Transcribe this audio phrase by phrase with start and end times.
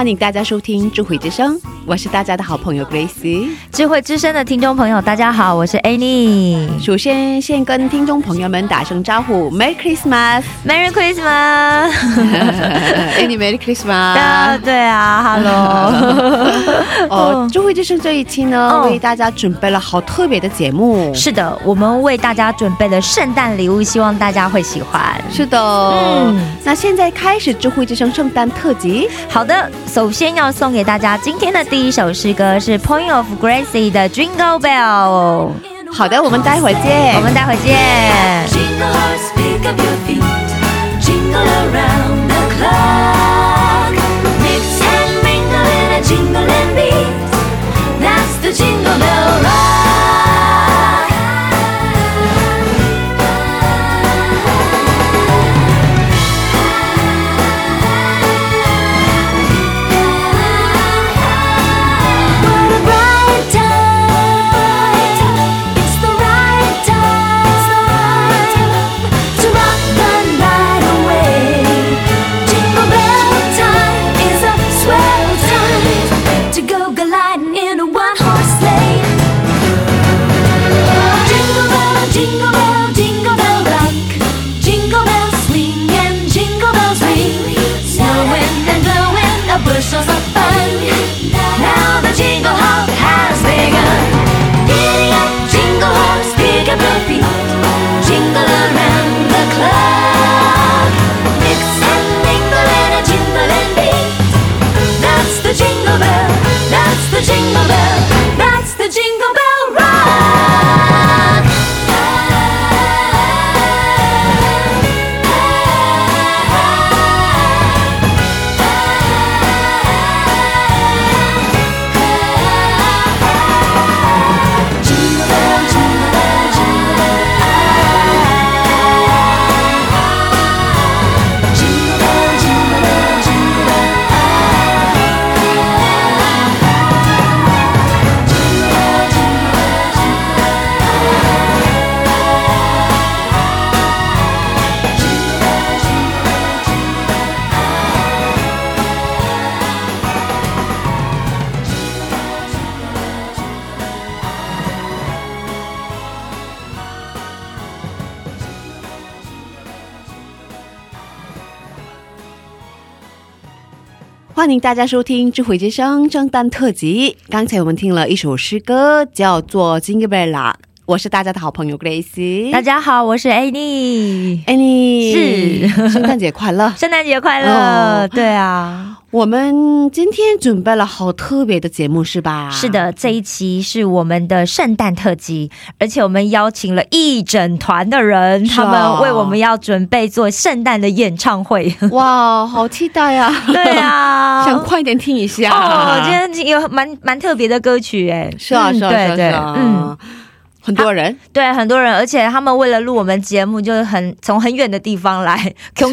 [0.00, 3.50] 欢迎大家收听智慧之声，我是大家的好朋友 Grace。
[3.70, 6.66] 智慧之声的听众朋友，大家好，我是 Annie。
[6.82, 13.92] 首先，先跟听众朋友们打声招呼，Merry Christmas！Merry Christmas，Annie，Merry Christmas！
[13.92, 15.92] 啊，对啊，Hello。
[17.44, 21.14] 哦，智慧之声这一期呢，哦为大家准备了好特别的节目。
[21.14, 25.22] 是的，我们为大家准备了圣诞礼物，希望大家会喜欢。
[25.30, 29.06] 是的，嗯那现在开始智慧之声圣诞特辑。
[29.28, 35.50] 好的，首先要送给大家今天的第一首诗歌是 Point of Gracie 的 Jingle Bell。
[35.92, 37.16] 好的，我们待会儿见。
[37.16, 37.76] 我们待会见。
[164.50, 167.16] 欢迎大家收听智慧之声圣诞特辑。
[167.28, 170.32] 刚才我们听了一首诗歌，叫做《Jingle Bell》，
[170.90, 172.50] 我是大家的好朋友 Grace。
[172.50, 176.72] 大家好，我是 Annie，Annie 是圣诞节快乐！
[176.76, 177.46] 圣诞节快乐！
[178.02, 182.50] 哦对啊，我们今天准备了好特别的节目，是吧？
[182.50, 182.68] 是。
[182.68, 191.72] 的，这一期是我们的圣诞特辑，而且我们邀请了一整团的人，他们为我们要准备做圣诞的演唱会。
[191.92, 193.44] 哇，好期待呀、啊！
[193.46, 195.52] 对啊， 想快点听一下。
[195.52, 199.96] 哦，今天有蛮蛮特别的歌曲哎，是啊，嗯是啊，是啊，嗯，
[200.62, 205.34] 很多人，对，很多人，而且他们为了录我们节目，就是很从很远的地方来
[205.80, 205.88] o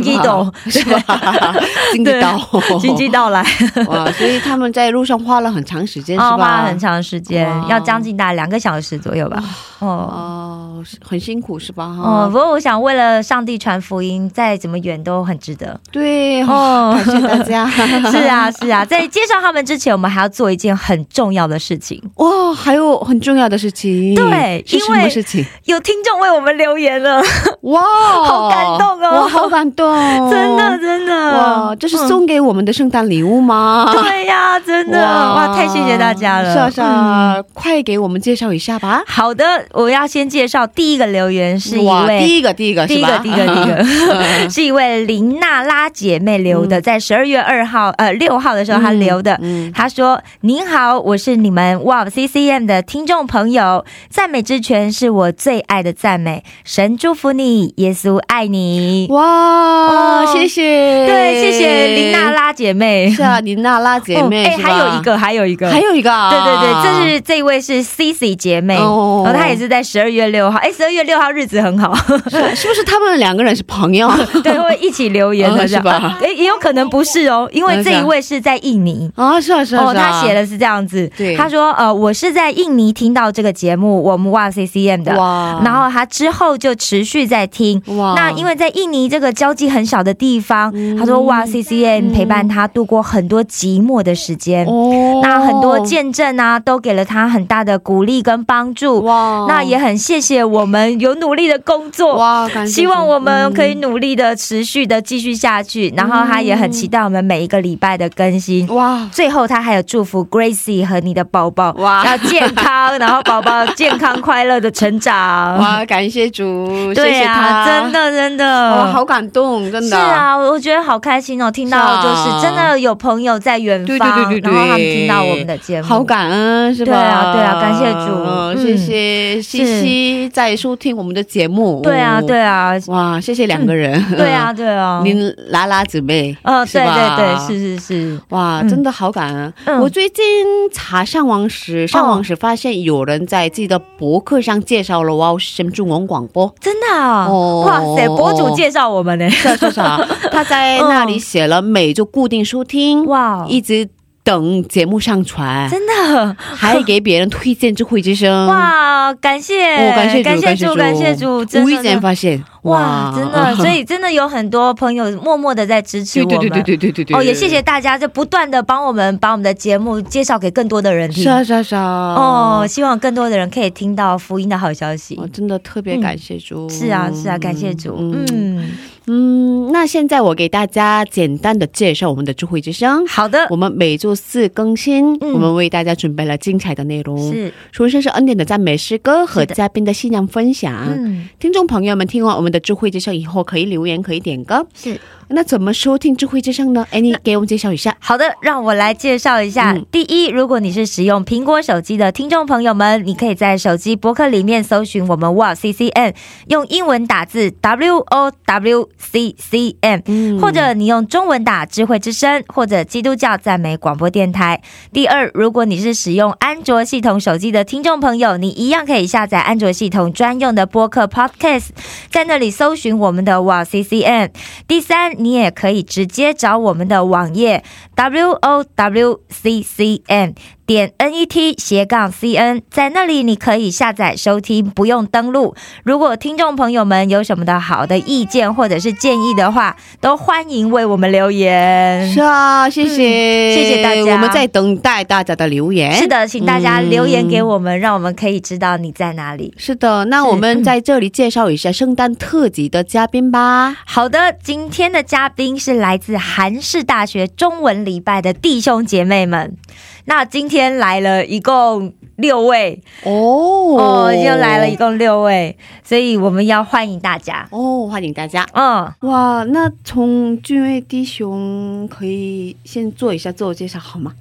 [0.69, 1.55] 是吧？
[1.91, 2.39] 经济到，
[2.79, 3.43] 经济到来，
[3.87, 4.11] 哇！
[4.11, 6.37] 所以他们在路上花了很长时间，是哦，吧？
[6.37, 9.43] 花了很长时间，要将近大概两个小时左右吧。
[9.79, 9.87] 哦。
[9.87, 11.85] 哦，很辛苦是吧？
[11.85, 15.79] 哦，不，过我想为了上帝传福音，再怎么远都很值得。
[15.91, 17.67] 对，哦哦，感谢大家。
[18.11, 22.01] 是啊，是啊，在介绍他们之前，我们还要做一件很重要的事情。
[22.15, 25.48] 哇，还有很重要的事情，对因为？
[25.65, 27.21] 有听众为我们留言了，
[27.62, 27.81] 哇，
[28.24, 29.94] 好感动哦哇，好感动，
[30.30, 33.92] 真的真的，哇，这是送给我们的圣诞礼物吗？
[33.94, 36.54] 对呀、真的哇，太谢谢大家了。
[36.54, 39.04] 是啊是啊，嗯快给我们介绍一下吧。
[39.07, 39.44] 好的，
[39.74, 43.83] 我要先介绍第一个留言是一，位第一个第一个第一个，第一个，第一个
[44.50, 49.38] 是一位林娜拉姐妹留的，在十二月二号呃六号的时候她留的。
[49.42, 59.05] 嗯她说：“您好，我是你们 Wow CCM 的听众朋友，赞美之泉是我最爱的赞美，神祝福你，耶稣爱你。
[59.09, 63.11] 哇，哦谢谢，对，谢谢林娜拉姐妹。
[63.11, 69.23] 是啊，林娜拉姐妹，哦哎、还有一，个，还有一个，还有一个啊，对对对，这是这一位是 Cici 姐妹，哦。
[69.25, 71.94] 然后她也是在十二月六号，哎，十二月六号日子很好，
[72.29, 74.09] 是是不是他们两个人是朋友？
[74.41, 76.17] 对，会一起留言的哦，是吧？
[76.21, 79.11] 哎，也有可能不是哦，因为这一位是在印尼。
[79.17, 81.35] 啊，是啊是啊，哦，他写的是这样子，对。
[81.35, 85.59] 他说，呃，我是在印尼听到这个节目，我们哇 CCM 的，哇。
[85.65, 87.81] 然后他之后就持续在听。
[87.97, 88.13] 哇。
[88.15, 94.63] 那因为在印尼这个交际很少的地方，他说哇 CCM 陪伴他度过很多寂寞的时间。
[94.67, 95.21] 哦。
[95.23, 99.01] 那很多见证啊，都给了他很大的鼓励跟帮助。
[99.01, 99.45] 哇。
[99.49, 102.15] 那也很谢谢我们有努力的工作。
[102.17, 103.81] 哇，希望我们可以嗯。
[103.81, 108.67] 努力的、持续的继续下去，然后他也很期待我们每一个礼拜的更新。
[108.67, 109.07] 哇。
[109.11, 112.05] 最后，他还有祝福 Gracie 和你的宝宝哇。
[112.05, 115.57] 要健康， 然后宝宝健康快乐的成长。
[115.57, 121.50] 哇，感谢主，谢谢对啊，他，真的真的，哇，好感动，真的是，啊，我觉得好开心哦！
[121.50, 126.91] 听到就是真的有朋友在远对方，对对对对，然后他们听到我们的节目，好感恩是吧？
[126.91, 139.53] 对啊对啊感谢主嗯谢谢西西在收听我们的节目，对啊，对啊，哇，谢谢两个人，对啊，对啊，您拉拉姊妹，哦，对对对，是是是，哇，嗯真的好感恩！
[139.63, 140.25] 嗯我最近
[140.73, 146.53] 查上网时，上网时发现有人在自己的博客上介绍了哇，深中文广播。
[146.59, 147.63] 真的啊，哦。
[147.65, 153.87] 哇塞，博主介绍我们呢，是啊是啊是啊，他在那里 写了每周固定收听，哇，一直
[154.27, 159.13] 等节目上传，真的 还给别人推荐智慧之声 哇！
[159.21, 161.65] 感谢，感谢主，感谢主，感谢主，真的。
[161.65, 167.18] 无意间发现哇，真的， 所以真的有很多朋友默默的在支持我们，对对对对对对对。
[167.18, 171.23] 哦，也谢谢大家，就不断的帮我们把我们的节目介绍给更多的人听。
[171.23, 171.81] 是啊是啊
[172.18, 175.15] 哦，希望更多的人可以听到福音的好消息。
[175.18, 178.71] 我真的特别感谢主，是啊是啊，感谢主，嗯。
[179.07, 183.07] 嗯，那现在我给大家简单的介绍我们的智慧之声。
[183.07, 190.88] 好的我，们每周四更新，嗯我们为大家准备了精彩的内容，是，首先是恩典的赞美诗歌和嘉宾的信仰分享。
[190.89, 194.68] 嗯，听众朋友们，听完我们的智慧之声以后，可以留言，可以点歌。
[194.74, 195.00] 是。
[195.29, 196.88] 那怎么收听智慧之声呢？
[196.91, 197.95] 哎，你给我们介绍一下。
[198.00, 199.74] 好的，让我来介绍一下。
[199.74, 206.13] 嗯第一，如果你是使用苹果手机的听众朋友们，你可以在手机博客里面搜寻我们 Wow C C N，
[206.47, 214.62] 用英文打字 W O W C C N，、嗯或者你用中文打智慧之声或者基督教赞美广播电台。
[214.91, 221.69] 第二，如果你是使用安卓系统手机的听众朋友，你一样可以下载安卓系统专用的播客 Podcast，
[222.12, 224.31] 在那里搜寻我们的 Wow C C N。
[224.68, 227.63] 第三，你也可以直接找我们的网页
[227.97, 230.35] w o w c c n
[230.67, 235.55] 点 n e t 斜杠 c n，在那里你可以下载收听，不用登录。
[235.83, 242.11] 如果听众朋友们有什么的好的意见或者是建议的话，都欢迎为我们留言。
[242.11, 245.94] 是啊，谢谢、嗯谢谢大家我们在等待大家的留言。
[245.94, 249.54] 是的，请大家留言给嗯我们，让我们可以知道你在哪里。
[249.57, 253.77] 是的，那我们在这里介绍一下圣诞特辑的嘉宾吧。
[253.85, 259.56] 好的，今天的嘉宾是来自韩式大学中文礼拜的弟兄姐妹们。
[260.03, 267.47] 那今天来了一共六位哦哦，又来了一共六位，所以我们要欢迎大家。
[267.51, 268.45] 哦，欢迎大家。
[268.51, 274.13] 嗯，哇，那从俊伟弟兄可以先做一下自我介绍好吗？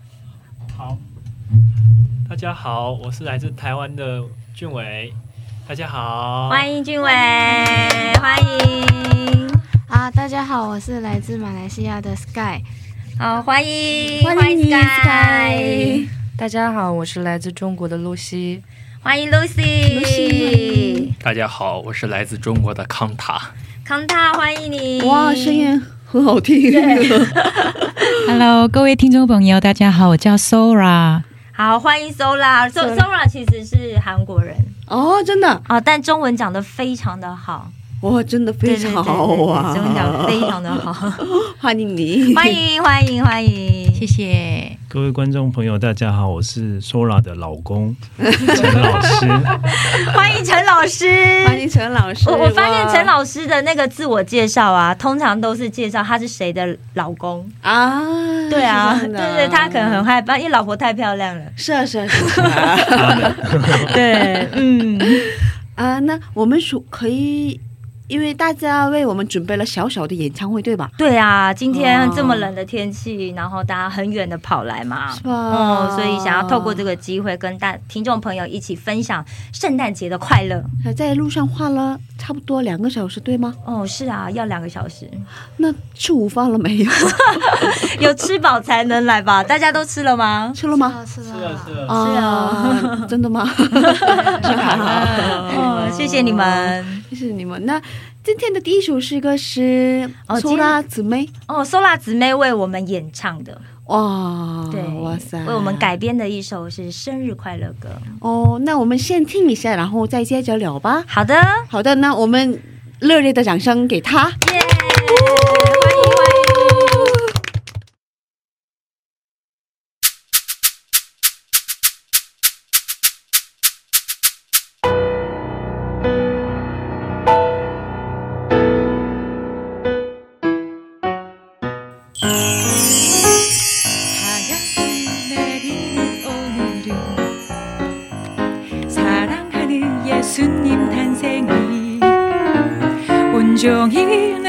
[0.77, 0.97] 好，
[2.29, 4.23] 大家好，我是来自台湾的
[4.55, 5.13] 俊伟。
[5.69, 7.11] 大家好，欢迎俊伟，
[8.21, 9.49] 欢迎，
[9.89, 12.63] 啊，大家好，我是来自马来西亚的 Sky。
[13.19, 16.07] 好，欢迎，欢迎你 Sky，
[16.37, 18.63] 大家好，我是来自中国的露西。
[19.03, 23.41] 欢迎 Lucy，大家好，我是来自中国的康塔。
[23.87, 25.01] 康塔，欢迎你。
[25.03, 26.71] 哇，声音很好听。
[28.29, 31.23] Hello，各位听众朋友，大家好，我叫 Sora。
[31.53, 32.69] 好，欢迎 Sola。
[32.69, 34.55] So Sola Sola 其实是韩国人
[34.89, 37.73] 哦，真的，哦，但中文讲的非常的好，
[38.03, 39.73] 哇，真的非常好啊！
[39.75, 41.13] 对对对对中文讲非常的好，
[41.59, 44.71] 欢迎你，欢迎欢迎欢迎，谢谢。
[44.89, 49.27] 各位观众朋友，大家好，我是 Sora 的老公 陈老师。
[50.15, 52.29] 欢迎陈老师，欢迎陈老师。
[52.29, 57.51] 我我发现陈老师的那个自我介绍啊，通常都是介绍他是谁的老公。
[57.63, 58.01] 啊，
[58.51, 61.45] 对啊，对对，他可能很害怕，因为老婆太漂亮了。
[61.57, 63.37] 是啊是啊是啊
[63.93, 65.01] 对，嗯，
[65.75, 67.61] 啊，那我们说可以，
[68.09, 70.91] 因为大家为我们准备了小小的演唱会，对吧？
[70.97, 80.63] 对啊，今天哦这么冷的天气，然后大家很远的跑来嘛，是吧哦，所以想要透过这个机会跟大听众朋友一起分享圣诞节的快乐。
[80.85, 83.53] 呃在路上花了差不多两个小时，对吗？
[83.65, 85.11] 哦，是啊，要两个小时，
[85.59, 86.91] 那吃午饭了没有？
[88.01, 89.43] 有吃饱才能来吧？
[89.43, 90.53] 大家都吃了吗？
[90.55, 91.05] 吃了吗？
[91.07, 93.51] 是是了是了，啊，真的吗？
[95.57, 97.03] 哦，谢谢你们。
[97.11, 97.65] 谢谢你们。
[97.65, 97.81] 那
[98.27, 101.29] 今天的第一首诗歌是哦苏拉姊妹。
[101.47, 107.89] 哦，Sola 姊妹为我们演唱的，哇，对，哇塞，为我们改编的一首是生日快乐歌。
[108.19, 108.59] 哦。
[108.65, 111.05] 那我们先听一下，然后再接着聊吧。
[111.07, 112.61] 好的，好的，那我们
[112.99, 114.29] 热烈的掌声给他。
[114.53, 114.61] 耶，
[140.39, 141.99] 예수님 탄생이
[143.35, 144.46] 온종일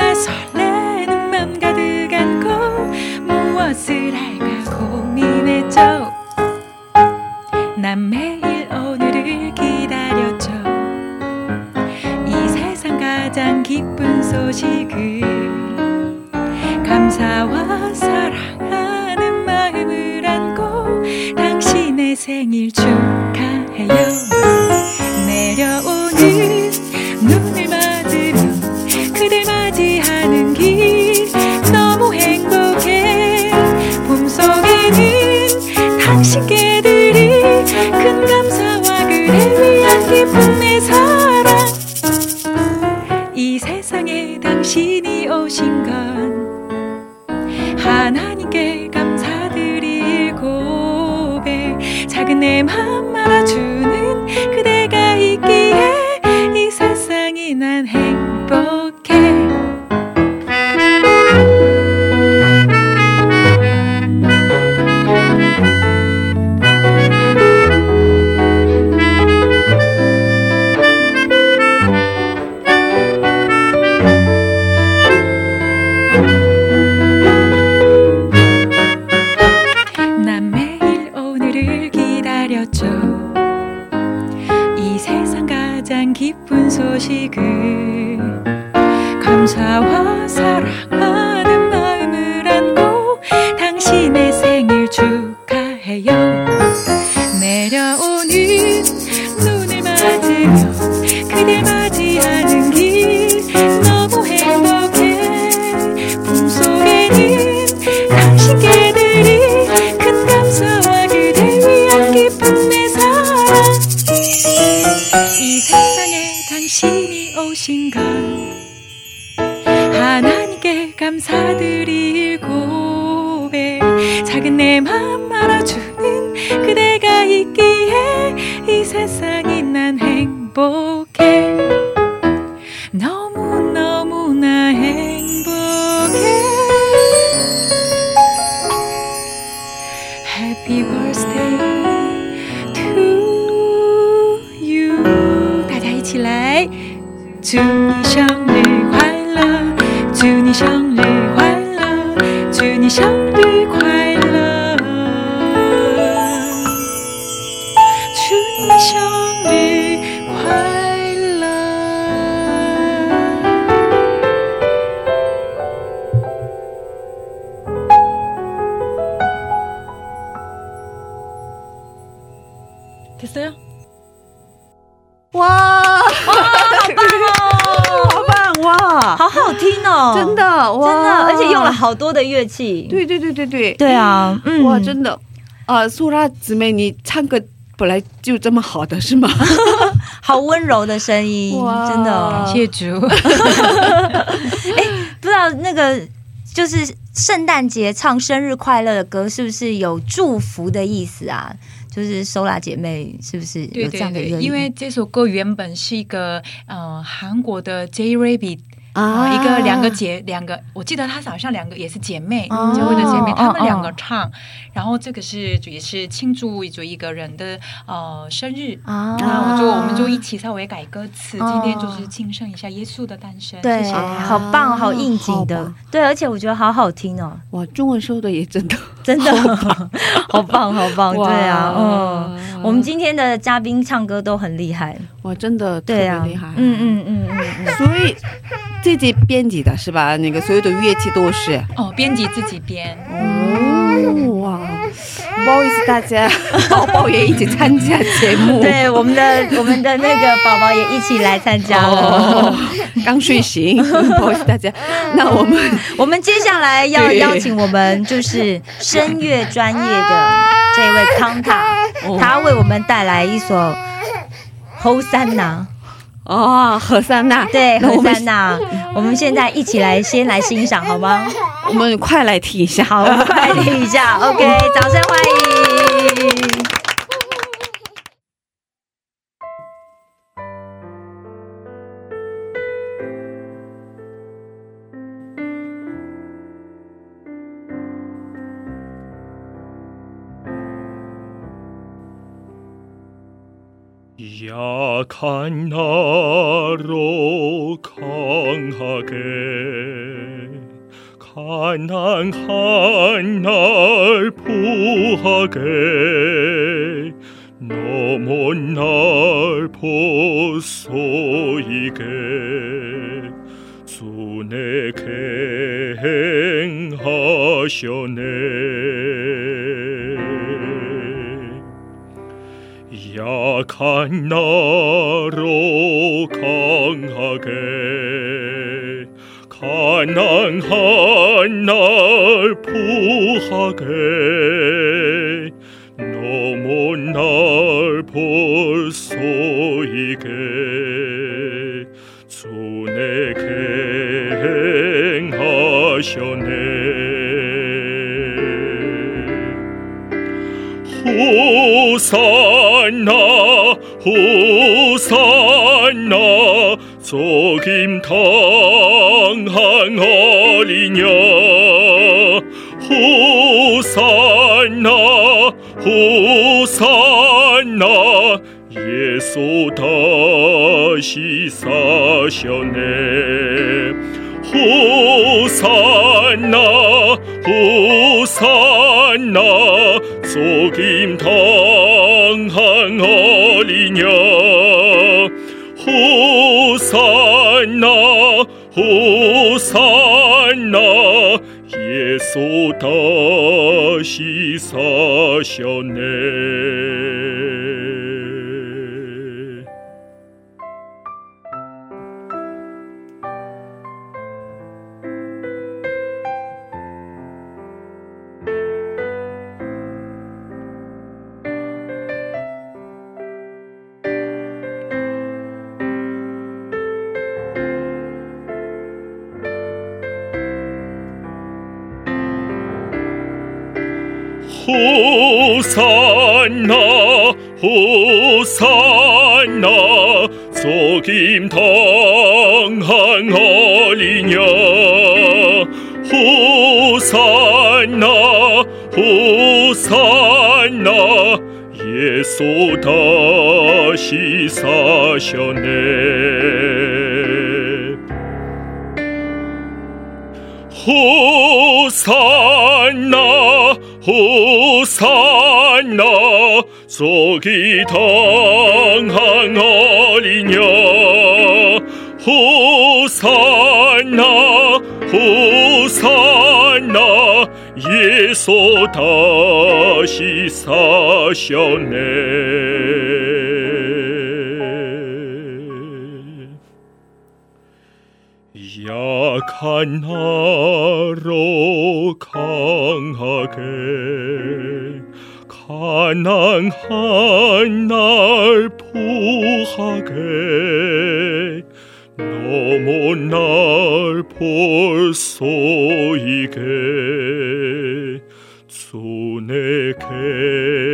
[185.77, 187.39] 呃，苏拉姊妹，你唱歌
[187.77, 189.29] 本来就这么好的是吗？
[190.23, 192.51] 好温柔的声音，哇真的哦。
[192.51, 192.85] 谢主。
[194.75, 194.83] 哎
[195.21, 196.01] 不知道那个
[196.51, 196.77] 就是
[197.13, 201.55] 圣诞节唱生日快乐的歌，是不是有祝福的意思啊？
[201.91, 204.41] 就是收拉姐妹是不是有这样的一个？
[204.41, 208.59] 因为这首歌原本是一个呃韩国的 J Rabbit
[208.97, 212.71] 啊啊，一个两个姐两个，我记得她好像两个也是姐妹，哦。
[212.73, 213.93] 结婚的姐妹，哦她们两个哦。
[213.95, 214.31] 唱，
[214.73, 218.77] 然后这个是也是庆祝就一个人的呃生日。
[218.85, 219.15] 啊。
[219.19, 221.47] 那我就我们就一起稍微改歌词，哦。
[221.51, 223.61] 今天就是庆生一下耶稣的诞生。
[223.61, 223.93] 对，谢谢。
[223.93, 229.31] 好棒，好应景的，对，而且我觉得好好听哦，哇，中文说的也真的真的，
[230.29, 236.47] 好棒，好棒，对啊，嗯，我们今天的嘉宾唱歌都很厉害，哇，真的对啊，厉害。
[236.55, 238.15] 嗯嗯嗯嗯嗯，所以
[238.87, 240.15] 自己编辑的是吧？
[240.15, 241.61] 那个所有的乐器都是。
[241.75, 242.97] 哦，编辑自己编。
[243.11, 244.59] 哦哇，
[245.43, 246.29] 不好意思，大家
[246.71, 248.61] 宝宝也一起参加节目。
[248.61, 251.97] 对，我们的我们的那个 宝宝也一起来参加了。
[251.97, 252.55] 哦，
[253.05, 254.71] 刚睡醒，不好意思大家。
[255.15, 255.59] 那我们
[255.99, 260.31] 我们接下来要邀请我们就是声乐专业的
[260.77, 261.65] 这位康塔，
[262.07, 263.53] 哦他为我们带来一首
[264.77, 265.67] 《后三呐
[266.27, 268.59] 哦，何塞娜，》，对，那我们后三呐，
[268.93, 271.25] 我们现在一起来先来欣赏好吗？
[271.69, 272.83] 我们快来听一下。
[272.83, 276.86] 好，我们快听一下， OK，掌声欢迎。
[294.45, 296.77] 약한 나로
[297.81, 299.15] 강하게.
[301.17, 302.35] 가난한
[303.41, 305.59] 날 부하게.
[307.59, 310.77] 넘은 날 보소이게.
[313.85, 314.05] 주
[314.47, 315.01] 내게
[316.83, 318.21] 행하셨네
[323.57, 327.49] 약한 나로 강하게.
[329.49, 330.61] 가난한
[331.65, 331.75] 날
[332.61, 333.83] 부하게.
[335.97, 340.27] 넘은 날 볼 소이게.
[342.27, 342.47] 주
[342.85, 343.41] 내게
[345.31, 346.47] 행하셨네.
[352.03, 353.26] 호산나
[354.87, 356.15] 호산나
[357.01, 361.03] 속임 당한 어리냐?
[363.67, 364.89] 호산나
[365.83, 367.83] 호산나
[368.71, 372.79] 예수 다시 사셨네.
[375.33, 376.57] 호산나
[378.15, 379.41] 호산나
[380.23, 383.36] 속임 당한 어리냐
[386.77, 387.87] 호산나
[388.75, 389.79] 호산나
[391.75, 396.01] 예수 다시 사셨네
[425.77, 426.73] 호산나
[427.61, 428.47] 호산나
[430.51, 434.39] 속임 당한 어리냐?
[436.91, 438.07] 호산나
[438.97, 440.89] 호산나
[441.85, 442.41] 예수
[442.81, 445.61] 다시 사셨네
[452.87, 453.17] 호산나
[454.07, 456.03] 호산나
[456.87, 460.61] 속이 당한 어리냐
[462.25, 464.23] 호산나
[465.11, 466.99] 호산나
[467.77, 471.97] 예수 다시 사셨네
[478.87, 481.25] 약한 나로
[482.19, 483.61] 강하게
[485.49, 486.71] 하난
[487.89, 490.13] 날 보하게
[492.15, 495.45] 너무 날 벌써
[496.15, 496.57] 이게
[498.69, 500.86] 손에 갱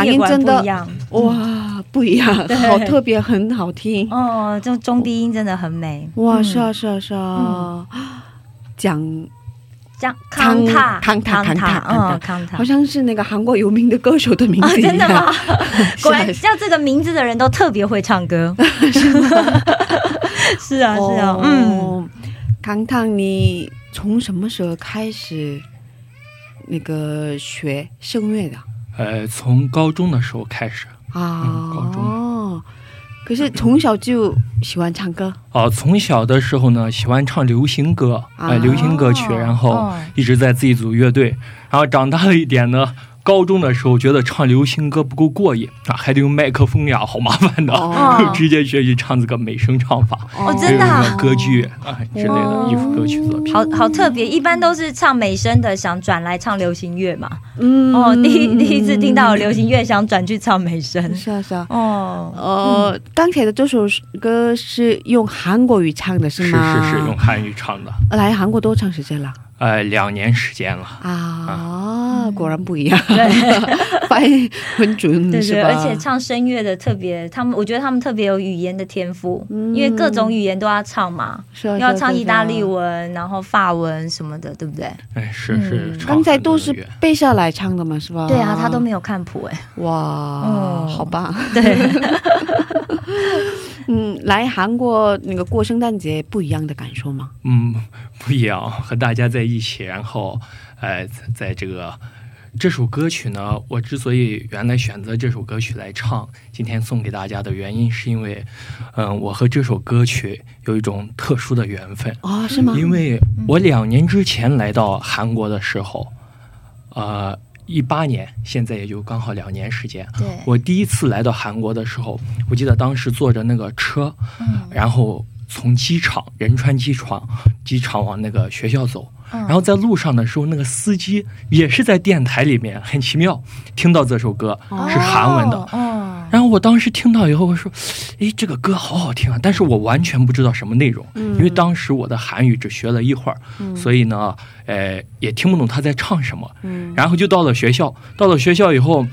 [0.00, 0.88] 嗓专业果然音真的不一样。
[1.10, 2.34] 哇不一样，
[2.68, 4.08] 好特别，很好听。
[4.10, 6.08] 哦，这中低音真的很美。
[6.16, 7.86] 哇，嗯是啊是啊是啊，
[8.76, 9.00] 讲
[9.98, 11.54] 讲康塔康塔康
[12.46, 12.64] 塔好。
[12.64, 14.80] 像是那个韩国有名的歌手的名啊，字。
[14.80, 15.32] 真的吗？
[16.02, 18.54] 果然叫这个名字的人都特别会唱歌。
[20.58, 22.08] 是啊，是啊，嗯，哦，
[22.62, 25.60] 康康，你从什么时候开始
[26.66, 28.56] 那个学声乐的
[28.96, 31.42] 呃，从高中的时候开始，啊？
[31.44, 32.62] 嗯高中哦，
[33.24, 41.36] 可是从小就喜欢唱歌哦、从小的时候呢，喜欢唱流行歌，呃，啊流行歌曲，然后哦一直在自己组乐队。
[41.70, 53.52] 然后长大了一点呢，高中的时候觉得唱流行歌不够过瘾啊，还得用麦克风呀，好麻烦的，哦 直接学习唱这个美声唱法，哦真的歌剧啊之类的哦艺术歌曲作品。
[53.54, 57.30] 好好特别，一般都是唱美声的，想转来唱流行乐嘛。
[57.58, 61.14] 嗯哦，第一第一次听到流行乐，想转去唱美声。
[61.14, 61.66] 是啊是啊。
[61.68, 63.80] 哦，呃，刚才的这首
[64.20, 66.90] 歌是用韩国语唱的是吗是？
[66.90, 69.32] 是是，用韩语唱的，来韩国多长时间了？
[69.60, 70.84] 呃，两年时间了。
[71.02, 73.28] 啊，果然不一样，对
[74.08, 75.68] 发音很准，对对，是吧？
[75.68, 82.60] 而且唱声乐的特别，他们我觉得他们特别有语言的天赋，嗯因为各种语言都要唱嘛，是啊要唱意大利。
[82.62, 84.86] 文，然后法文什么的，对不对？
[85.14, 88.26] 哎，是是刚才都是背下来唱的嘛，是吧？
[88.28, 89.58] 对啊，他都没有看谱哎。
[89.76, 91.34] 哇，哦好吧。
[91.52, 91.62] 对，
[93.92, 97.30] 嗯，来韩国那个过圣诞节不一样的感受吗？
[97.42, 97.74] 嗯，
[98.20, 100.40] 不一样，和大家在一起，然后，
[100.80, 101.92] 呃，在在这个
[102.56, 108.44] 这首歌曲呢，我之所以原来选择这首歌曲来唱，今天送给大家的原因，是因为，
[108.94, 112.76] 嗯、我和这首歌曲有一种特殊的缘分，哦，是吗？
[112.78, 116.06] 因为我两年之前来到韩国的时候，
[116.90, 117.36] 呃，
[117.70, 120.04] 一八年，现在也就刚好两年时间。
[120.18, 124.68] 对，我第一次来到韩国的时候，我记得当时坐着那个车，嗯。
[124.68, 127.26] 然后从机场仁川机场
[127.64, 133.42] 机场往那个学校走，嗯然后在路上的时候，那个司机也是在电台里面，很奇妙，
[133.76, 135.56] 听到这首歌是韩文的。
[135.72, 137.70] 哦，然后我当时听到以后，我说
[138.18, 143.36] ：“诶，这个歌好好听啊！”但是我完全不知道什么内容，嗯因为当时我的韩语只学了一会儿，
[143.76, 144.34] 所以呢，
[144.66, 146.50] 呃，也听不懂他在唱什么。
[146.62, 149.06] 嗯然后就到了学校，到了学校以后，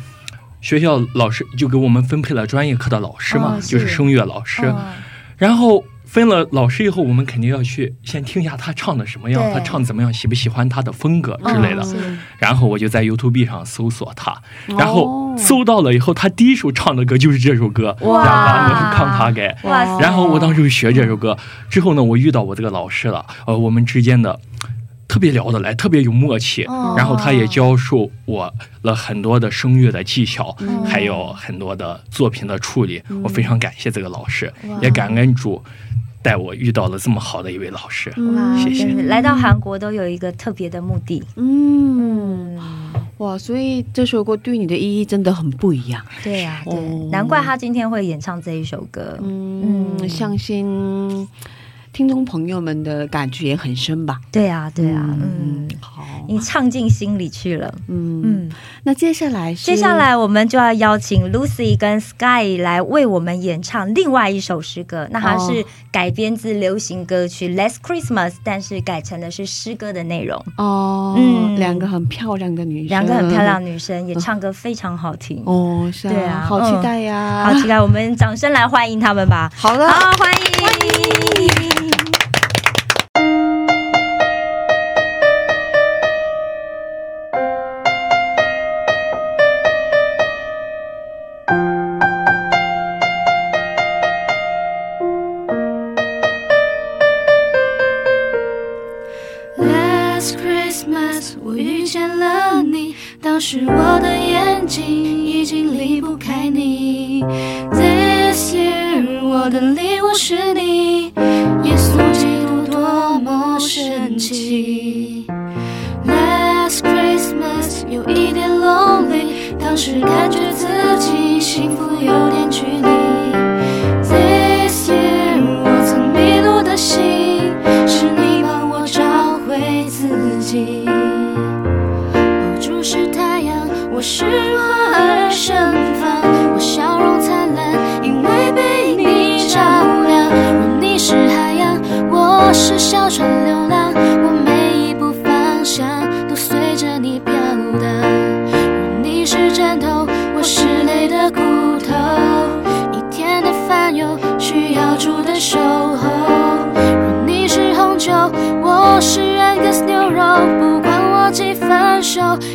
[0.61, 4.65] 学校老师就给我们分配了专业课的老师嘛，哦是就是声乐老师。
[4.65, 4.81] 哦
[5.37, 11.81] 然后分了老师以后，我们肯定要去先听一下他唱的什么样，他唱怎么样，喜不喜欢他的风格之类的。
[11.83, 11.93] 哦
[12.39, 14.31] 然后我就在 YouTube 上搜索他，
[14.67, 17.95] 哦然后搜到了以后，他第一首唱的歌就是这首歌。
[19.99, 21.37] 然后我当时就学这首歌，
[21.69, 24.39] 之后呢，我遇到我这个老师了，呃，我们之间的
[25.07, 26.63] 特别聊得来，特别有默契。
[26.65, 33.01] 哦然后他也教授我了很多的声乐的技巧，嗯还有很多的作品的处理。
[33.23, 35.61] 我非常感谢这个老师，也感恩主
[36.21, 38.09] 带我遇到了这么好的一位老师。
[38.35, 41.23] 哇，谢谢来到韩国都有一个特别的目的。
[41.35, 42.61] 嗯，嗯，
[43.19, 46.03] 哇，所以这首歌对你的意义真的很不一样。
[46.23, 49.17] 对呀、对，哦难怪他今天会演唱这一首歌。
[49.21, 51.27] 嗯，嗯相信
[51.97, 54.19] 听众朋友们的感觉也很深吧？
[54.31, 57.73] 对啊，对啊，嗯，好，你唱进心里去了。
[57.87, 58.51] 嗯嗯，
[58.83, 65.07] 那接下来是接下来我们就要邀请 Lucy 跟 Sky 来为我们演唱另外一首诗歌。
[65.09, 70.39] 那它是改编自流行歌曲《Last Christmas》，但是改成的是诗歌的内容。
[70.57, 75.41] 哦，嗯两个很漂亮的女生，两个很漂亮的女生也唱歌非常好听。
[75.47, 79.51] 哦，是啊，对啊好期待呀、好期待，我们掌声来欢迎他们吧！
[79.55, 80.37] 好的，好，欢迎。
[80.37, 81.76] Last Christmas
[103.49, 104.85] 是我的眼睛
[105.25, 107.23] 已经离不开你。
[107.71, 111.03] This year，我的礼物是你，
[111.63, 115.25] 耶稣基督多么神奇。
[116.05, 120.46] Last Christmas 有一点 lonely，当时感觉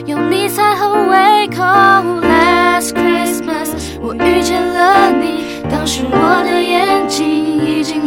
[0.06, 1.62] 有你才合胃口。
[1.62, 3.70] Last Christmas，
[4.00, 7.24] 我遇见了你，当时我的眼睛
[7.64, 8.02] 已经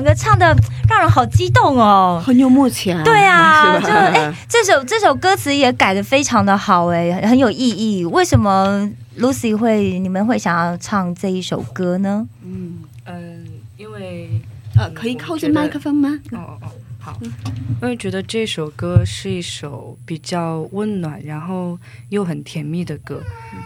[0.00, 0.56] 两个唱的
[0.88, 2.22] 让人好激动哦。
[2.24, 3.02] 很有默契啊。
[3.04, 8.04] 对啊，是就吧哎，这首这首歌词也改的非常的好，哎，很有意义。
[8.06, 12.26] 为什么 Lucy 会你们会想要唱这一首歌呢？
[12.42, 14.40] 嗯嗯，因为
[14.74, 16.18] 呃，可以靠近麦克风吗？
[16.32, 17.18] 哦哦哦，好，
[17.82, 23.20] 因为觉得这首歌是一首比较温暖，然后又很甜蜜的歌。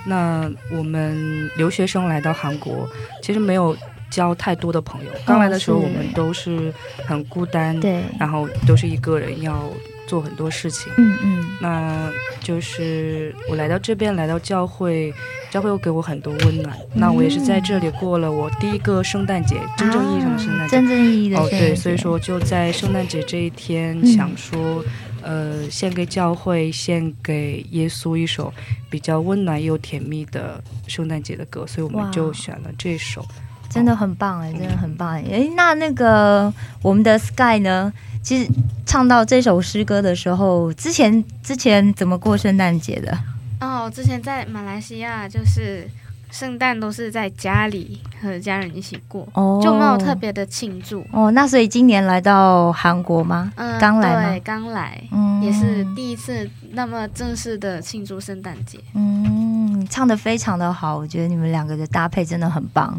[0.06, 2.88] 那我们留学生来到韩国，
[3.22, 3.76] 其实没有
[4.10, 5.10] 交太多的朋友。
[5.24, 6.72] 刚来的时候，我们都是
[7.06, 9.70] 很孤单，对，然后都是一个人要
[10.06, 10.92] 做很多事情。
[10.96, 15.12] 嗯嗯，那就是我来到这边，来到教会，
[15.50, 16.76] 教会又给我很多温暖。
[16.92, 20.76] 那我也是在这里过了我第一个圣诞节，真正意义上的圣诞节。
[20.76, 24.84] 真正意义的哦，对，所以说就在圣诞节这一天，嗯想说，
[25.22, 28.52] 呃，献给教会，献给耶稣一首
[28.90, 33.24] 比较温暖又甜蜜的圣诞节的歌，所以我们就选了这首。
[33.68, 35.24] 真的很棒哎，真的很棒哎。
[35.30, 37.92] 哎，那那个我们的 Sky 呢？
[38.22, 38.50] 其实
[38.86, 43.18] 唱到这首诗歌的时候，之前之前怎么过圣诞节的？
[43.60, 45.86] 哦，之前在马来西亚就是
[46.30, 51.04] 圣诞都是在家里和家人一起过，哦就没有特别的庆祝。
[51.12, 53.52] 哦，那所以今年来到韩国吗？
[53.56, 58.78] 嗯，刚来吗对，刚来，嗯也是第一次那么正式的庆祝圣诞节。
[58.94, 62.98] 嗯，唱的非常的好，我觉得你们两个的搭配真的很棒。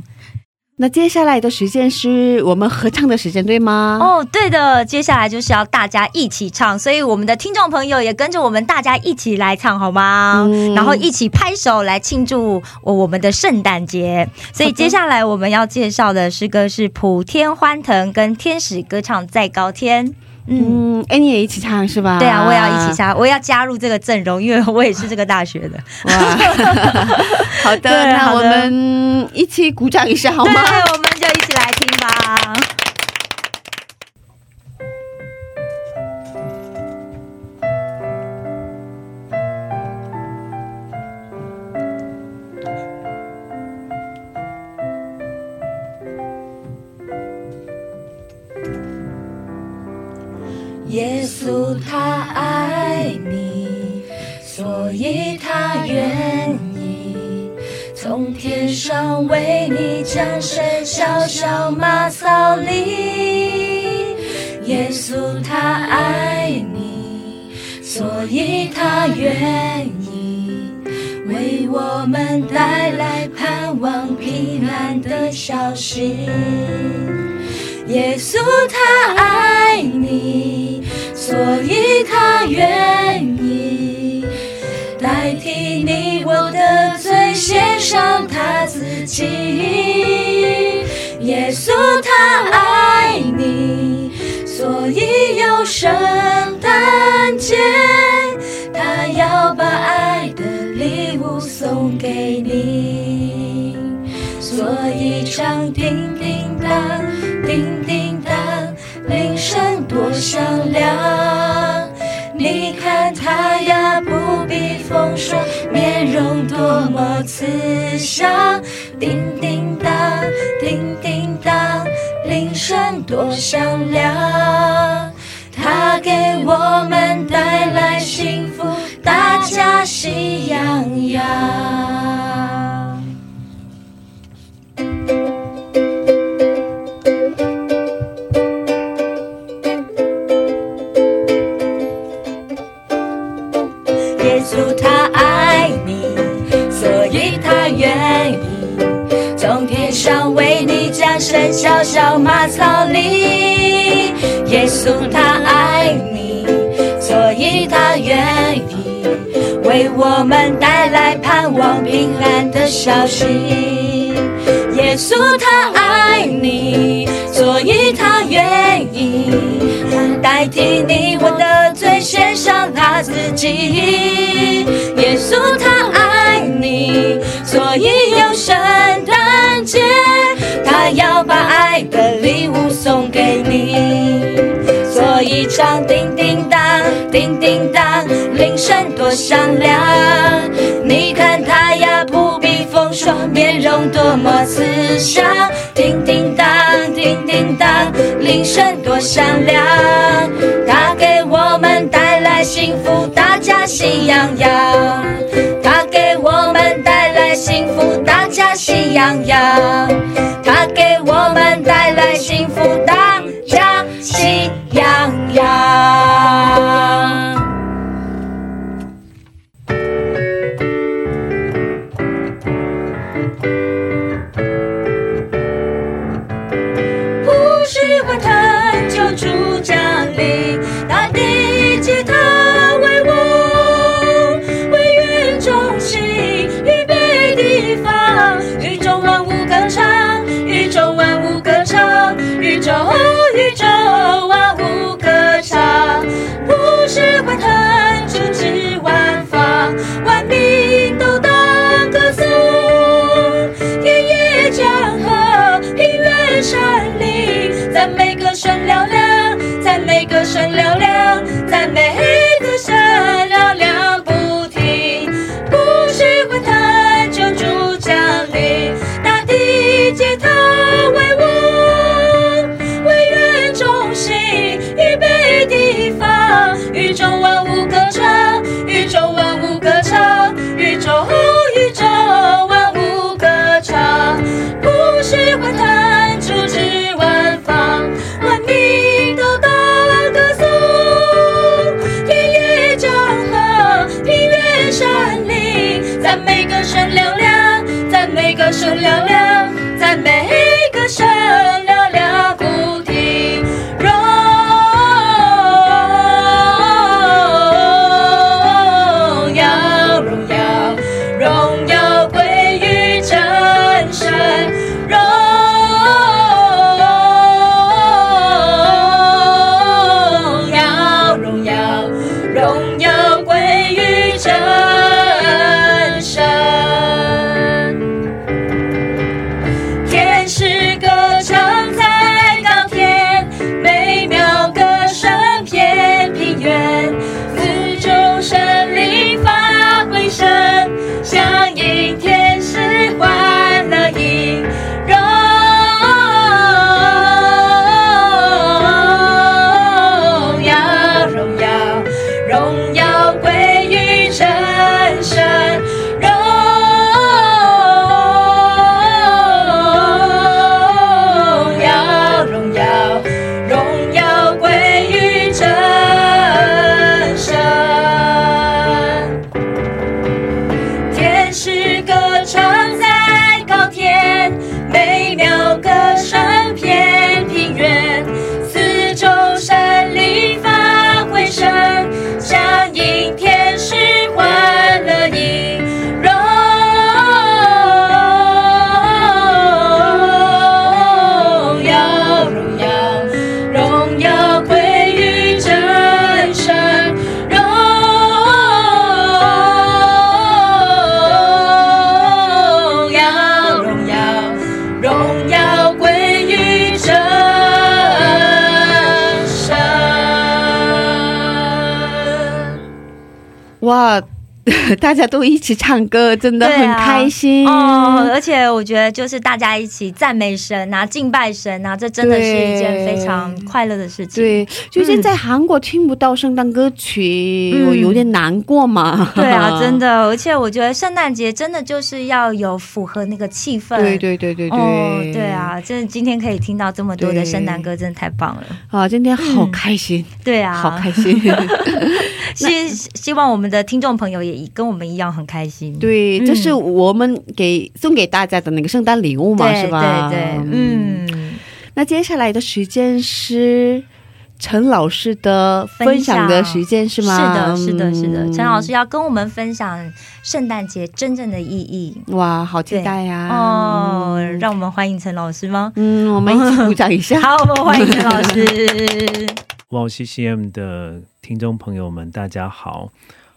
[0.78, 3.98] 那接下来的时间是我们合唱的时间，对吗？
[4.02, 10.44] 哦，对的，接下来就是要大家一起唱，所以我们的听众朋友也跟着我们大家一起来唱好吗？
[10.46, 14.28] 嗯然后一起拍手来庆祝我我们的圣诞节。
[14.52, 20.14] 所以接下来我们要介绍的诗歌是普天欢腾跟天使歌唱在高天。
[20.48, 21.00] 嗯。
[21.00, 22.20] 嗯，哎，你也一起唱是吧？
[22.20, 22.94] 对啊，我也要一起。
[22.96, 25.78] 唱，我也要加入这个阵容，因为我也是这个大学的。
[26.06, 26.14] 哇，
[27.64, 30.84] 好的，那我们一起鼓掌一下好吗对，吗？
[30.94, 32.54] 我们就一起来听吧。
[58.88, 62.70] 上为你降生小小马槽里。
[64.66, 65.58] 耶稣他
[65.90, 67.50] 爱你，
[67.82, 70.70] 所以他愿意
[71.26, 76.30] 为我们带来盼望平安的消息。
[77.88, 78.38] 耶稣
[78.70, 80.84] 他爱你，
[81.16, 83.95] 所以他愿意
[87.86, 89.24] 上他自己。
[91.20, 91.72] 耶稣
[92.02, 94.12] 他爱你，
[94.44, 95.94] 所以有圣
[96.60, 97.56] 诞节，
[98.74, 100.44] 他要把爱的
[100.74, 103.78] 礼物送给你。
[104.40, 104.66] 所
[104.98, 107.00] 以唱叮叮当，
[107.46, 108.36] 叮叮当，
[109.08, 111.88] 铃声多响亮。
[112.36, 113.62] 你看他
[114.88, 115.42] 风霜，
[115.72, 117.46] 面容多么慈
[117.98, 118.62] 祥。
[119.00, 119.92] 叮叮当，
[120.60, 121.86] 叮叮当，
[122.26, 125.12] 铃声多响亮。
[125.52, 126.12] 他给
[126.46, 128.64] 我们带来幸福，
[129.04, 131.22] 大家喜洋洋。
[151.16, 154.14] 你降生小小马槽里。
[154.48, 156.46] 耶稣他爱你，
[157.00, 159.08] 所以他愿意
[159.64, 164.14] 为我们带来盼望平安的消息。
[164.74, 169.32] 耶稣他爱你，所以他愿意
[170.22, 174.66] 代替你我的罪，献上他自己。
[174.98, 178.54] 耶稣他爱你，所以有圣
[185.26, 186.60] 所以唱叮叮当，
[187.12, 189.82] 叮叮当，铃声多响亮。
[190.84, 194.64] 你看他呀，不必风霜，面容多么慈
[195.00, 195.26] 祥。
[195.74, 196.48] 叮叮当，
[196.94, 199.66] 叮叮当，铃声多响亮。
[200.68, 205.04] 他给我们带来幸福，大家喜洋洋。
[205.64, 209.40] 他给我们带来幸福，大家喜洋洋。
[210.44, 212.62] 他给我们带来幸福，
[260.06, 262.15] 歌声嘹亮，赞美。
[414.82, 424.24] 大家都一起唱歌，真的很开心哦，而且我觉得就是大家一起赞美神啊、敬拜神啊，这真的是一件非常快乐的事情。
[424.24, 429.12] 对，就是在韩国听不到圣诞歌曲，嗯我有点难过嘛。
[429.14, 429.76] 对啊， 真。
[429.76, 433.76] 的，而且我觉得圣诞节真的就是要有符合那个气氛。
[433.76, 438.44] 对对对对对，哦，对啊，真的今天可以听到这么多的圣诞歌，真的太棒了。
[438.72, 441.22] 啊，今天好开心，对啊，好开心。
[442.36, 445.78] 希希望我们的听众朋友也跟我们一样很开心。
[445.78, 450.10] 对，嗯这是我们给送给大家的那个圣诞礼物嘛，对是吧？
[450.10, 451.34] 对对，嗯，
[451.76, 453.84] 那接下来的时间是
[454.40, 457.56] 陈老师的分享的时间是吗？
[457.56, 458.24] 是的，是的，是的。
[458.26, 459.92] 嗯陈老师要跟我们分享
[460.24, 462.02] 圣诞节真正的意义。
[462.08, 465.72] 哇，好期待呀、哦，让我们欢迎陈老师吗？
[465.76, 467.20] 嗯，我们一起鼓掌一下。
[467.22, 469.28] 好，我们欢迎陈老师。
[469.70, 472.90] 哇，CCM 的听众朋友们，大家好！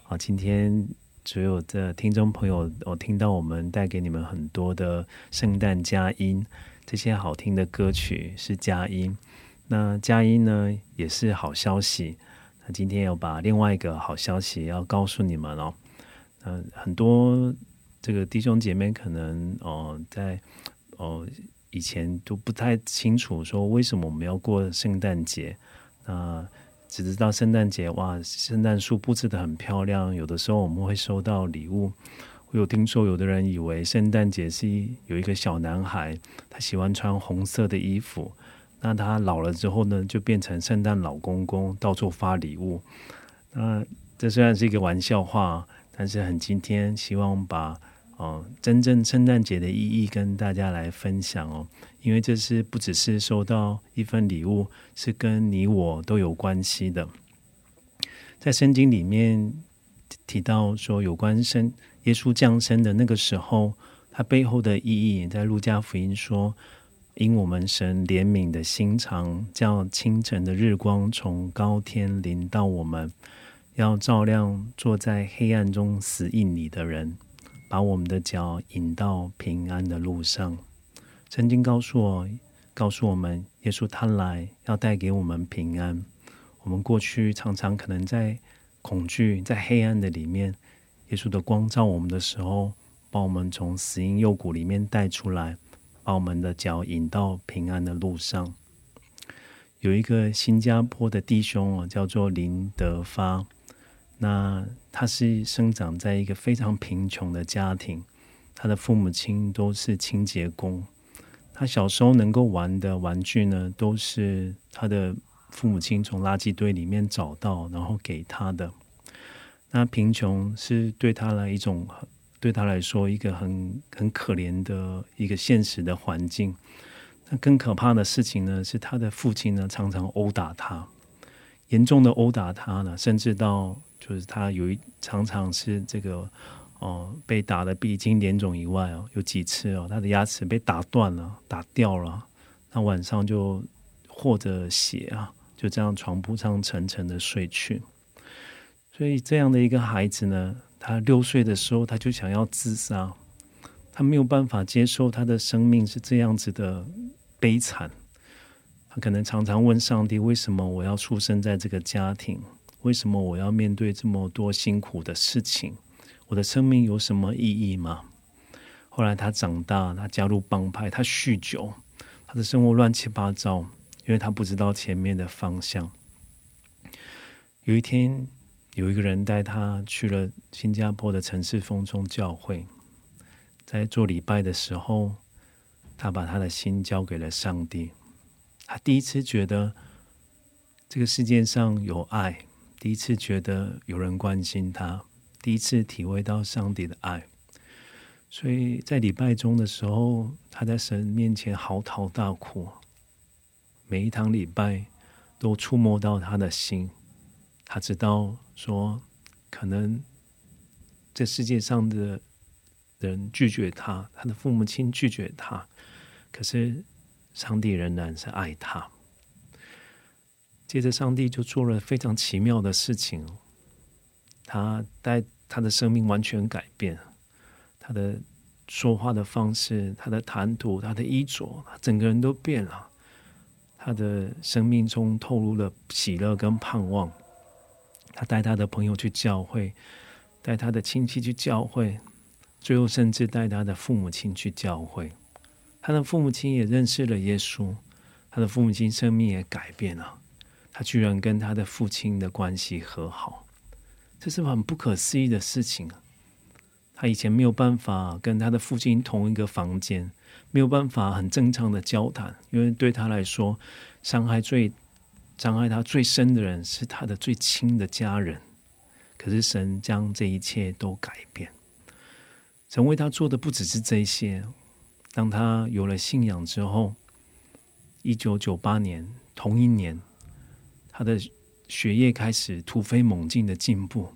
[0.07, 0.87] 啊，今天
[1.25, 6.43] 所有的听众朋友，我听到我们带给你们很多的圣诞佳音，
[6.85, 9.15] 这些好听的歌曲是佳音。
[9.67, 12.17] 那佳音呢，也是好消息。
[12.65, 15.73] 那今天要把另外一个好消息要告诉你们哦。
[16.45, 17.53] 嗯、很多
[18.01, 20.41] 这个弟兄姐妹可能哦、在
[20.97, 21.27] 哦、
[21.69, 25.55] 以前都不太清楚说为什么我们要过圣诞节。
[26.07, 26.47] 那
[26.89, 31.91] 只知道圣诞节哇，圣诞树布置的很漂亮，有的时候我们会收到礼物。
[32.49, 34.67] 我有听说，有的人以为圣诞节是
[35.05, 36.17] 有一个小男孩，
[36.49, 38.31] 他喜欢穿红色的衣服，
[38.81, 42.81] 那他老了之后呢，就变成圣诞老公公，到处发礼物。
[43.53, 43.85] 那
[44.17, 47.79] 这虽然是一个玩笑话，但是很今天希望把
[48.17, 51.65] 哦、真正圣诞节的意义跟大家来分享哦，
[52.01, 57.07] 因为这是不只是收到一份礼物，是跟你我都有关系的。
[58.39, 59.53] 在圣经里面
[60.25, 61.73] 提到说，有关生
[62.03, 63.73] 耶稣降生的那个时候，
[64.11, 64.83] 它背后的意
[65.17, 66.55] 义，在路加福音说，
[67.15, 73.11] 因我们神怜悯的心肠，叫清晨的日光从高天临到我们，
[73.75, 77.17] 要照亮坐在黑暗中死印里的人，
[77.67, 80.57] 把我们的脚引到平安的路上。
[81.29, 82.27] 曾经告诉我，
[82.73, 86.03] 告诉我们，耶稣他来要带给我们平安。
[86.63, 88.39] 我们过去常常可能在
[88.81, 90.55] 恐惧、在黑暗的里面，
[91.09, 92.73] 耶稣的光照我们的时候，
[93.11, 95.55] 把我们从死荫幽谷里面带出来，
[96.03, 98.51] 把我们的脚引到平安的路上。
[99.81, 103.45] 有一个新加坡的弟兄哦，叫做林德发，
[104.17, 108.03] 那他是生长在一个非常贫穷的家庭，
[108.55, 110.83] 他的父母亲都是清洁工。
[111.59, 115.13] 他小时候能够玩的玩具呢，都是他的
[115.49, 118.71] 父母亲从垃圾堆里面找到，然后给他的。
[119.69, 121.85] 那贫穷是对他来一种，
[122.39, 126.55] 对他来说一个很很可怜的一个现实的环境。
[127.29, 130.87] 那更可怕的事情呢，是他的父亲呢常常殴打他，
[131.67, 136.29] 严重的殴打他呢，甚至到就是他有一常常是这个
[136.79, 142.25] 哦、被打的鼻青脸肿以外哦，有几次哦，他的牙齿被打断了、打掉了，
[142.71, 143.61] 那晚上就
[144.07, 147.81] 或者血啊，就这样床铺上沉沉的睡去。
[148.93, 153.13] 所以这样的一个孩子呢，他六岁的时候他就想要自杀，
[153.91, 156.85] 他没有办法接受他的生命是这样子的
[157.39, 157.91] 悲惨。
[158.89, 162.41] 他可能常常问上帝：为什么我要出生在这个家庭？
[162.81, 165.75] 为什么我要面对这么多辛苦的事情？
[166.29, 168.05] 我的生命有什么意义吗？
[168.87, 171.73] 后来他长大，他加入帮派，他酗酒，
[172.27, 173.61] 他的生活乱七八糟，
[174.05, 175.91] 因为他不知道前面的方向。
[177.63, 178.27] 有一天，
[178.75, 182.67] 有一个人带他去了新加坡的城市风中教会，
[183.65, 185.15] 在做礼拜的时候，
[185.97, 187.89] 他把他的心交给了上帝。
[188.67, 189.73] 他第一次觉得
[190.87, 192.45] 这个世界上有爱，
[192.79, 195.03] 第一次觉得有人关心他，
[195.41, 197.27] 第一次体会到上帝的爱。
[198.29, 202.69] 所以在礼拜中的时候，他在神面前嚎啕大哭。
[203.87, 204.85] 每一堂礼拜
[205.39, 206.91] 都触摸到他的心，
[207.65, 209.01] 他知道说
[209.49, 210.03] 可能
[211.11, 212.21] 这世界上的
[212.99, 215.67] 人拒绝他，他的父母亲拒绝他，
[216.31, 216.83] 可是
[217.33, 218.91] 上帝仍然是爱他。
[220.67, 223.25] 接着，上帝就做了非常奇妙的事情，
[224.51, 226.97] 他带他的生命完全改变，
[227.79, 228.19] 他的
[228.67, 232.89] 说话的方式、他的谈吐、他的衣着，他整个人都变了。
[233.77, 237.11] 他的生命中透露了喜乐跟盼望。
[238.15, 239.71] 他带他的朋友去教会，
[240.41, 241.99] 带他的亲戚去教会，
[242.59, 245.11] 最后甚至带他的父母亲去教会。
[245.79, 247.75] 他的父母亲也认识了耶稣，
[248.31, 250.19] 他的父母亲生命也改变了。
[250.73, 253.45] 他居然跟他的父亲的关系和好，
[254.19, 256.01] 这是很不可思议的事情啊！
[256.93, 260.11] 他以前没有办法跟他的父亲同一个房间。
[260.51, 263.59] 没有办法很正常的交谈，因为对他来说，
[264.01, 264.71] 伤害最
[265.37, 268.41] 伤害他最深的人是他的最亲的家人。
[269.15, 271.51] 可是神将这一切都改变，
[272.67, 274.43] 神为他做的不只是这些。
[275.13, 276.95] 当他有了信仰之后，
[278.01, 279.99] 一九九八年同一年，
[280.89, 281.19] 他的
[281.69, 284.11] 学业开始突飞猛进的进步，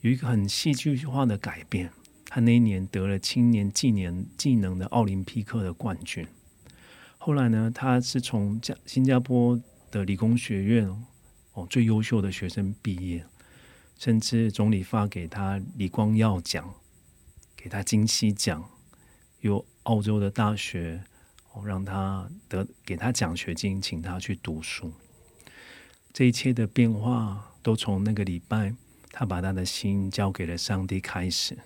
[0.00, 1.90] 有一个很戏剧化的改变。
[2.26, 6.26] 他那一年得了青年技能技能的奥林匹克的冠军。
[7.18, 10.88] 后来呢，他是从加新加坡的理工学院
[11.54, 13.24] 哦最优秀的学生毕业，
[13.98, 16.74] 甚至总理发给他李光耀奖，
[17.56, 18.68] 给他金锡奖，
[19.40, 21.02] 有澳洲的大学
[21.52, 24.92] 哦让他得给他奖学金，请他去读书。
[26.14, 28.72] 这一切的变化都从那个礼拜，
[29.10, 31.58] 他把他的心交给了上帝开始。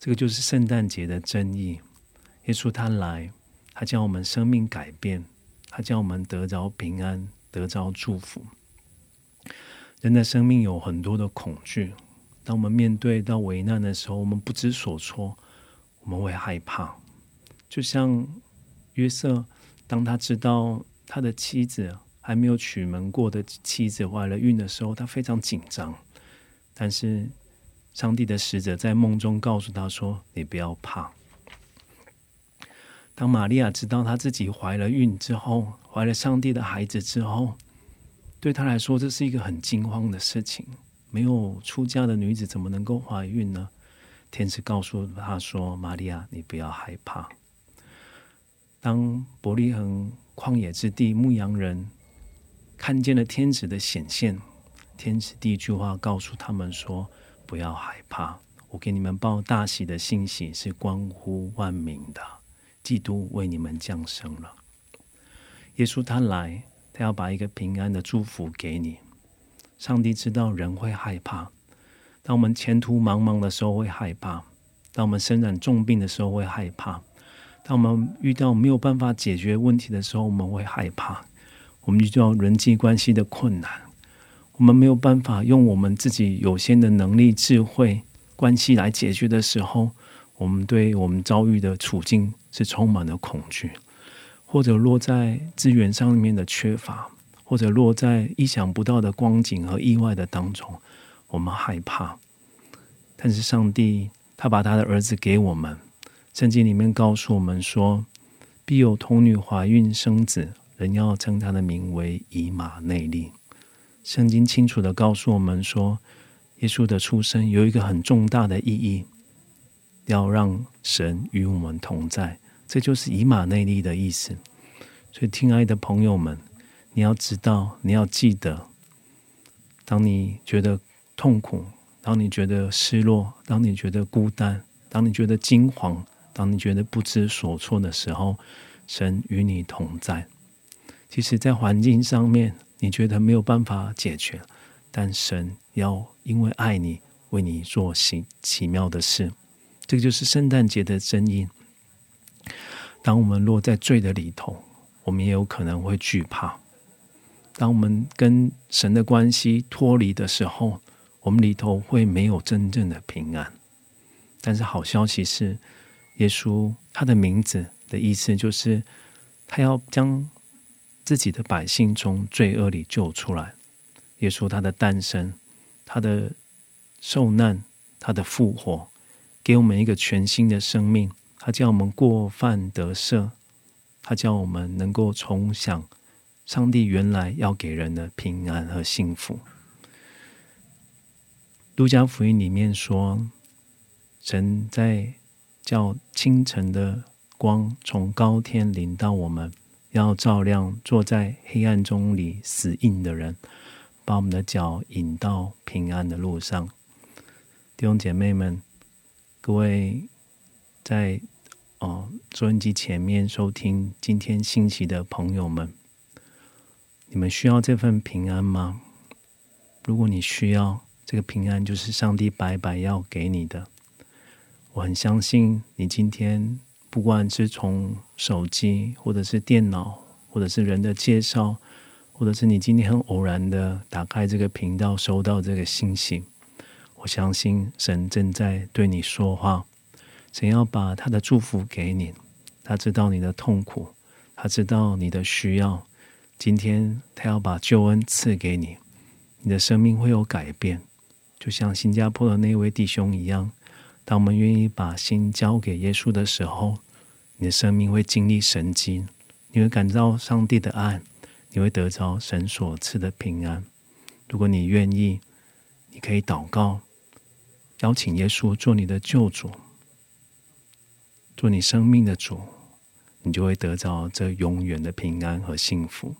[0.00, 1.80] 这个就是圣诞节的真意。
[2.46, 3.30] 耶稣他来，
[3.72, 5.24] 他将我们生命改变，
[5.70, 8.44] 他将我们得着平安，得着祝福。
[10.00, 11.94] 人的生命有很多的恐惧，
[12.42, 15.38] 当我们面对到危难的时候，我们不知所措，
[16.00, 16.96] 我们会害怕。
[17.68, 18.26] 就像
[18.94, 19.44] 约瑟，
[19.86, 25.94] 当他知道他的妻子还没有娶门过的妻子怀了孕的时候，他非常紧张，
[26.72, 27.28] 但是。
[27.94, 31.12] 上帝的使者在梦中告诉他说：“你不要怕。”
[33.14, 37.52] 当玛利亚知道她自己怀了孕之后，怀了上帝的孩子之后，
[38.40, 40.66] 对她来说这是一个很惊慌的事情。
[41.10, 43.68] 没有出嫁的女子怎么能够怀孕呢？
[44.30, 47.28] 天使告诉她说：“玛利亚，你不要害怕。”
[48.80, 51.90] 当伯利恒旷野之地牧羊人
[52.82, 54.36] 看见了天使的显现，
[54.96, 57.08] 天使第一句话告诉他们说。
[57.46, 62.20] 不要害怕，我给你们报大喜的信息是关乎万民的，
[62.82, 64.52] 基督为你们降生了。
[65.76, 68.96] 耶稣他来，他要把一个平安的祝福给你。
[69.78, 71.50] 上帝知道人会害怕，
[72.22, 74.42] 当我们前途茫茫的时候会害怕，
[74.92, 77.02] 当我们身染重病的时候会害怕，
[77.62, 81.22] 当我们遇到没有办法解决问题的时候我们会害怕，
[81.84, 83.70] 我们遇到人际关系的困难。
[84.58, 88.02] 我们没有办法用我们自己有限的能力、智慧、
[88.36, 89.90] 关系来解决的时候，
[90.36, 93.72] 我们对我们遭遇的处境是充满了恐惧，
[94.44, 97.08] 或者落在资源上面的缺乏，
[97.42, 100.80] 或者落在意想不到的光景和意外的当中，
[101.28, 102.18] 我们害怕。
[103.16, 105.76] 但是上帝他把他的儿子给我们，
[106.34, 108.04] 圣经里面告诉我们说
[108.64, 110.52] ：“必有童女怀孕生子，
[110.82, 113.32] 人要称他的名为以马内利。”
[114.02, 115.98] 圣经清楚的告诉我们说，
[116.58, 119.04] 耶稣的出生有一个很重大的意义，
[120.06, 124.36] 要让神与我们同在，这就是以马内利的意思。
[125.12, 126.36] 所以，亲爱的朋友们，
[126.94, 128.66] 你要知道，你要记得，
[129.84, 130.80] 当你觉得
[131.14, 131.64] 痛苦，
[132.00, 136.02] 当你觉得失落，当你觉得孤单，当你觉得惊惶，
[136.32, 138.36] 当你觉得不知所措的时候，
[138.88, 140.26] 神与你同在。
[141.12, 142.54] 其实，在环境上面。
[142.78, 144.40] 你觉得没有办法解决，
[144.90, 147.00] 但神要因为爱你，
[147.30, 149.30] 为你做奇奇妙的事。
[149.86, 151.46] 这个就是圣诞节的真意。
[153.04, 154.64] 当我们落在罪的里头，
[155.04, 156.58] 我们也有可能会惧怕；
[157.54, 160.80] 当我们跟神的关系脱离的时候，
[161.20, 163.52] 我们里头会没有真正的平安。
[164.40, 165.56] 但是好消息是，
[166.16, 168.82] 耶稣他的名字的意思就是
[169.46, 170.28] 他要将。
[171.12, 173.54] 自己的百姓从罪恶里救出来，
[174.20, 175.34] 耶稣他的诞生，
[175.84, 176.32] 他的
[177.02, 177.62] 受难，
[178.00, 178.88] 他的复活，
[179.44, 181.12] 给我们一个全新的生命。
[181.38, 183.28] 他叫我们过犯得赦，
[184.00, 185.86] 他叫我们能够重享
[186.46, 189.40] 上帝原来要给人的平安和幸福。
[191.76, 193.26] 路加福音里面说，
[194.18, 195.12] 神在
[195.62, 197.04] 叫清晨的
[197.36, 199.52] 光从高天临到我们，
[199.92, 203.36] 要照亮坐在黑暗中里死硬的人，
[204.06, 206.66] 把我们的脚引到平安的路上。
[207.76, 208.62] 弟兄姐妹们，
[209.42, 210.08] 各位
[210.82, 211.20] 在
[211.78, 215.74] 哦收音机前面收听今天信息的朋友们，
[217.08, 218.80] 你们需要这份平安吗？
[219.84, 223.68] 如果你需要，这个平安就是上帝白白要给你的。
[224.72, 226.58] 我很相信你今天
[226.92, 231.56] 不管是从手机，或者是电脑，或者是人的介绍，
[232.12, 236.22] 或者是你今天很偶然的打开这个频道收到这个信息，
[236.96, 239.64] 我相信神正在对你说话，
[240.34, 242.12] 神要把他的祝福给你，
[242.62, 243.88] 他知道你的痛苦，
[244.36, 245.86] 他知道你的需要，
[246.38, 248.76] 今天他要把救恩赐给你，
[249.40, 250.82] 你的生命会有改变。
[251.40, 253.50] 就像新加坡的那位弟兄一样，
[254.04, 256.78] 当我们愿意把心交给耶稣的时候，
[257.36, 259.06] 你的生命会经历神迹，
[259.52, 261.00] 你会感到上帝的爱，
[261.50, 263.64] 你会得着神所赐的平安。
[264.28, 265.20] 如果你愿意，
[265.90, 266.80] 你可以祷告，
[267.80, 269.50] 邀请耶稣做你的救主，
[271.36, 272.40] 做你生命的主，
[273.22, 276.16] 你就会得着这永远的平安和幸福。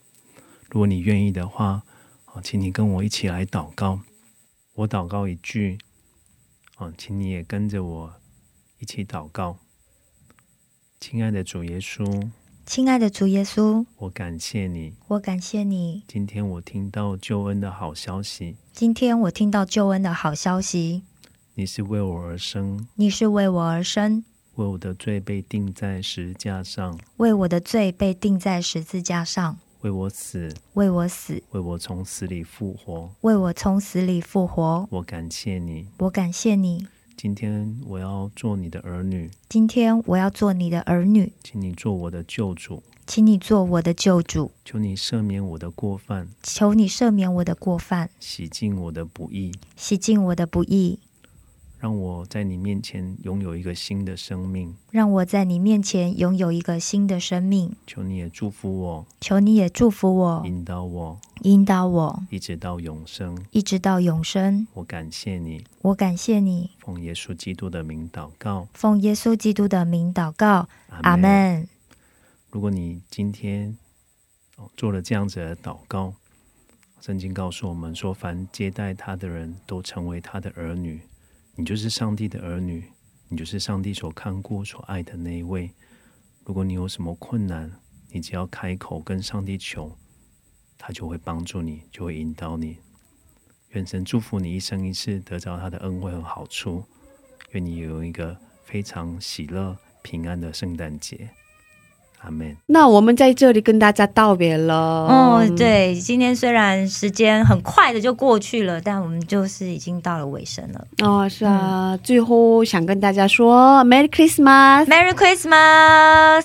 [0.68, 1.83] 如果你愿意的话，
[2.24, 4.01] 好，请你跟我一起来祷告。
[4.74, 5.78] 我祷告一句，
[6.83, 8.12] 啊，请你也跟着我
[8.80, 9.59] 一起祷告。
[10.99, 12.30] 亲爱的主耶稣，
[12.66, 16.03] 亲爱的主耶稣，我感谢你，我感谢你。
[16.09, 21.05] 今天我听到救恩的好消息，今天我听到救恩的好消息，
[21.55, 24.24] 你是为我而生，你是为我而生，
[24.57, 33.11] 为我的罪被钉在十字架上，为我的罪被钉在十字架上，为我死，为我死，为我从死里复活。
[33.22, 34.87] 为我从死里复活。
[34.91, 36.87] 我感谢你，我感谢你。
[37.16, 51.01] 今天我要做你的儿女，今天我要做你的儿女，请你做我的救主，请你做我的救主，求你赦免我的过犯，求你赦免我的过犯，洗净我的不义，洗净我的不义，
[51.83, 54.72] 让我在你面前拥有一个新的生命。
[54.93, 57.74] 让我在你面前拥有一个新的生命。
[57.89, 63.37] 求你也祝福我，求你也祝福我，引导我，引导我，一直到永生。
[63.51, 64.64] 一直到永生。
[64.74, 71.66] 我感谢你，我感谢你，奉耶稣基督的名祷告，奉耶稣基督的名祷告，阿门。
[72.53, 73.76] 如果你今天
[74.57, 76.14] 哦做了这样子的祷告，
[77.01, 81.01] 圣经告诉我们说，凡接待他的人都成为他的儿女。
[81.55, 82.90] 你就是上帝的儿女，
[83.28, 85.70] 你就是上帝所看顾、所爱的那一位。
[86.44, 87.70] 如果你有什么困难，
[88.11, 89.96] 你只要开口跟上帝求，
[90.78, 92.78] 他就会帮助你，就会引导你。
[93.70, 96.84] 愿神祝福你一生一世得着他的恩惠和好处。
[97.53, 101.30] 愿你有一个非常喜乐、平安的圣诞节。
[102.22, 102.56] 阿门。
[102.66, 104.74] 那我们在这里跟大家道别了。
[104.74, 110.86] 哦，对，今天虽然时间很快的就过去了，但我们就是已经到了尾声了。
[111.02, 114.86] 哦，是啊，最后想跟大家说 Merry Christmas。
[114.86, 116.44] Merry Christmas！